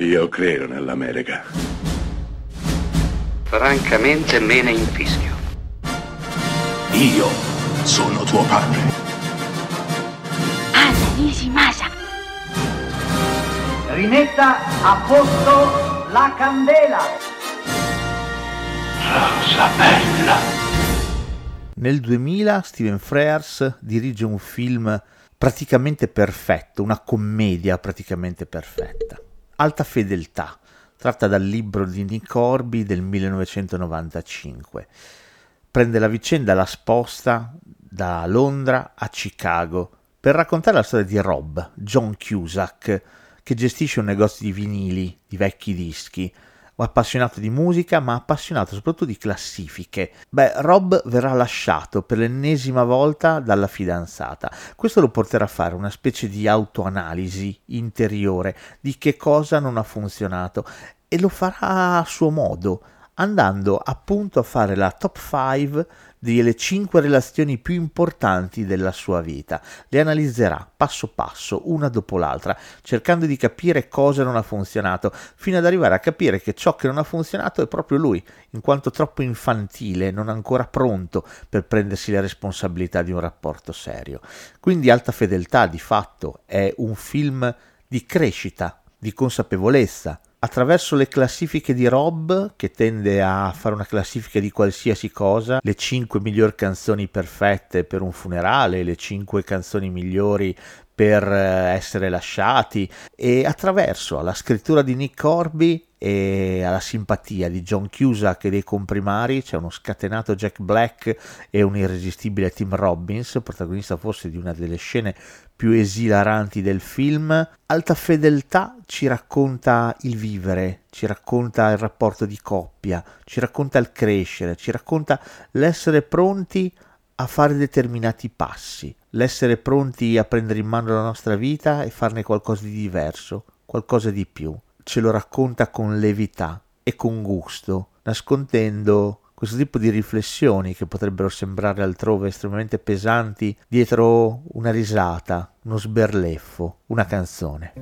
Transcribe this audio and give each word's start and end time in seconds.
Io 0.00 0.28
credo 0.28 0.68
nell'America. 0.68 1.42
Francamente 3.42 4.38
me 4.38 4.62
ne 4.62 4.70
infischio. 4.70 5.34
Io 6.92 7.26
sono 7.82 8.22
tuo 8.22 8.44
padre. 8.44 8.78
Anna 10.72 11.14
Nishimasa. 11.16 11.86
Rimetta 13.88 14.58
a 14.84 15.04
posto 15.04 16.12
la 16.12 16.32
candela. 16.38 17.00
Rosa 19.02 19.68
bella. 19.76 20.36
Nel 21.74 21.98
2000 21.98 22.62
Steven 22.62 22.98
Frears 23.00 23.78
dirige 23.80 24.24
un 24.24 24.38
film 24.38 25.02
praticamente 25.36 26.06
perfetto, 26.06 26.84
una 26.84 27.00
commedia 27.00 27.78
praticamente 27.78 28.46
perfetta. 28.46 29.20
Alta 29.60 29.82
fedeltà, 29.82 30.56
tratta 30.96 31.26
dal 31.26 31.42
libro 31.42 31.84
di 31.84 32.04
Nick 32.04 32.32
Horby 32.32 32.84
del 32.84 33.02
1995. 33.02 34.86
Prende 35.68 35.98
la 35.98 36.06
vicenda, 36.06 36.54
la 36.54 36.64
sposta 36.64 37.52
da 37.60 38.24
Londra 38.28 38.92
a 38.94 39.08
Chicago 39.08 39.90
per 40.20 40.36
raccontare 40.36 40.76
la 40.76 40.84
storia 40.84 41.06
di 41.06 41.18
Rob, 41.18 41.72
John 41.74 42.16
Cusack, 42.16 43.02
che 43.42 43.54
gestisce 43.56 43.98
un 43.98 44.06
negozio 44.06 44.46
di 44.46 44.52
vinili, 44.52 45.18
di 45.26 45.36
vecchi 45.36 45.74
dischi, 45.74 46.32
appassionato 46.84 47.40
di 47.40 47.50
musica, 47.50 48.00
ma 48.00 48.14
appassionato 48.14 48.74
soprattutto 48.74 49.04
di 49.04 49.16
classifiche. 49.16 50.12
Beh, 50.28 50.60
Rob 50.62 51.02
verrà 51.06 51.32
lasciato 51.32 52.02
per 52.02 52.18
l'ennesima 52.18 52.84
volta 52.84 53.40
dalla 53.40 53.66
fidanzata. 53.66 54.50
Questo 54.76 55.00
lo 55.00 55.10
porterà 55.10 55.44
a 55.44 55.48
fare 55.48 55.74
una 55.74 55.90
specie 55.90 56.28
di 56.28 56.46
autoanalisi 56.46 57.60
interiore 57.66 58.56
di 58.80 58.96
che 58.98 59.16
cosa 59.16 59.58
non 59.58 59.76
ha 59.76 59.82
funzionato 59.82 60.64
e 61.08 61.18
lo 61.18 61.28
farà 61.28 61.98
a 61.98 62.04
suo 62.06 62.30
modo, 62.30 62.82
andando 63.20 63.76
appunto 63.76 64.38
a 64.40 64.42
fare 64.42 64.74
la 64.74 64.90
top 64.90 65.18
5 65.18 65.86
delle 66.20 66.56
cinque 66.56 67.00
relazioni 67.00 67.58
più 67.58 67.74
importanti 67.74 68.64
della 68.64 68.90
sua 68.90 69.20
vita. 69.20 69.62
Le 69.88 70.00
analizzerà 70.00 70.68
passo 70.76 71.08
passo, 71.08 71.70
una 71.70 71.88
dopo 71.88 72.18
l'altra, 72.18 72.56
cercando 72.82 73.26
di 73.26 73.36
capire 73.36 73.88
cosa 73.88 74.24
non 74.24 74.36
ha 74.36 74.42
funzionato, 74.42 75.12
fino 75.36 75.58
ad 75.58 75.66
arrivare 75.66 75.94
a 75.94 76.00
capire 76.00 76.40
che 76.40 76.54
ciò 76.54 76.74
che 76.74 76.88
non 76.88 76.98
ha 76.98 77.04
funzionato 77.04 77.62
è 77.62 77.68
proprio 77.68 77.98
lui, 77.98 78.24
in 78.50 78.60
quanto 78.60 78.90
troppo 78.90 79.22
infantile, 79.22 80.10
non 80.10 80.28
ancora 80.28 80.66
pronto 80.66 81.24
per 81.48 81.64
prendersi 81.66 82.10
la 82.10 82.20
responsabilità 82.20 83.02
di 83.02 83.12
un 83.12 83.20
rapporto 83.20 83.72
serio. 83.72 84.20
Quindi 84.60 84.90
Alta 84.90 85.12
Fedeltà 85.12 85.66
di 85.66 85.78
fatto 85.78 86.40
è 86.46 86.72
un 86.78 86.94
film 86.94 87.54
di 87.86 88.04
crescita, 88.04 88.82
di 88.98 89.12
consapevolezza, 89.12 90.20
attraverso 90.40 90.94
le 90.94 91.08
classifiche 91.08 91.74
di 91.74 91.86
Rob, 91.88 92.52
che 92.56 92.70
tende 92.70 93.22
a 93.22 93.52
fare 93.52 93.74
una 93.74 93.86
classifica 93.86 94.40
di 94.40 94.50
qualsiasi 94.50 95.10
cosa, 95.10 95.58
le 95.62 95.74
5 95.74 96.20
migliori 96.20 96.54
canzoni 96.54 97.08
perfette 97.08 97.84
per 97.84 98.02
un 98.02 98.12
funerale, 98.12 98.82
le 98.82 98.96
5 98.96 99.42
canzoni 99.42 99.90
migliori 99.90 100.54
per 100.94 101.22
eh, 101.22 101.74
essere 101.74 102.08
lasciati 102.08 102.90
e 103.14 103.44
attraverso 103.44 104.20
la 104.20 104.34
scrittura 104.34 104.82
di 104.82 104.94
Nick 104.94 105.20
Corby 105.20 105.87
e 105.98 106.62
alla 106.62 106.78
simpatia 106.78 107.50
di 107.50 107.62
John 107.62 107.88
Cusack 107.90 108.44
e 108.44 108.50
dei 108.50 108.62
comprimari 108.62 109.42
c'è 109.42 109.56
uno 109.56 109.68
scatenato 109.68 110.36
Jack 110.36 110.60
Black 110.60 111.48
e 111.50 111.62
un 111.62 111.76
irresistibile 111.76 112.50
Tim 112.50 112.74
Robbins, 112.74 113.40
protagonista 113.42 113.96
forse 113.96 114.30
di 114.30 114.36
una 114.36 114.52
delle 114.52 114.76
scene 114.76 115.14
più 115.54 115.72
esilaranti 115.72 116.62
del 116.62 116.80
film. 116.80 117.48
Alta 117.66 117.94
fedeltà 117.94 118.76
ci 118.86 119.08
racconta 119.08 119.94
il 120.02 120.16
vivere, 120.16 120.82
ci 120.90 121.04
racconta 121.06 121.70
il 121.72 121.78
rapporto 121.78 122.26
di 122.26 122.38
coppia, 122.40 123.04
ci 123.24 123.40
racconta 123.40 123.78
il 123.78 123.90
crescere, 123.90 124.54
ci 124.54 124.70
racconta 124.70 125.20
l'essere 125.52 126.02
pronti 126.02 126.72
a 127.16 127.26
fare 127.26 127.54
determinati 127.54 128.28
passi, 128.28 128.94
l'essere 129.10 129.56
pronti 129.56 130.16
a 130.16 130.24
prendere 130.24 130.60
in 130.60 130.66
mano 130.66 130.94
la 130.94 131.02
nostra 131.02 131.34
vita 131.34 131.82
e 131.82 131.90
farne 131.90 132.22
qualcosa 132.22 132.62
di 132.62 132.70
diverso, 132.70 133.44
qualcosa 133.66 134.12
di 134.12 134.24
più 134.24 134.56
ce 134.88 135.00
lo 135.00 135.10
racconta 135.10 135.68
con 135.68 135.98
levità 135.98 136.62
e 136.82 136.96
con 136.96 137.22
gusto, 137.22 137.88
nascondendo 138.04 139.20
questo 139.34 139.58
tipo 139.58 139.76
di 139.76 139.90
riflessioni 139.90 140.74
che 140.74 140.86
potrebbero 140.86 141.28
sembrare 141.28 141.82
altrove 141.82 142.28
estremamente 142.28 142.78
pesanti 142.78 143.54
dietro 143.68 144.44
una 144.52 144.70
risata, 144.70 145.52
uno 145.64 145.76
sberleffo, 145.76 146.78
una 146.86 147.04
canzone. 147.04 147.72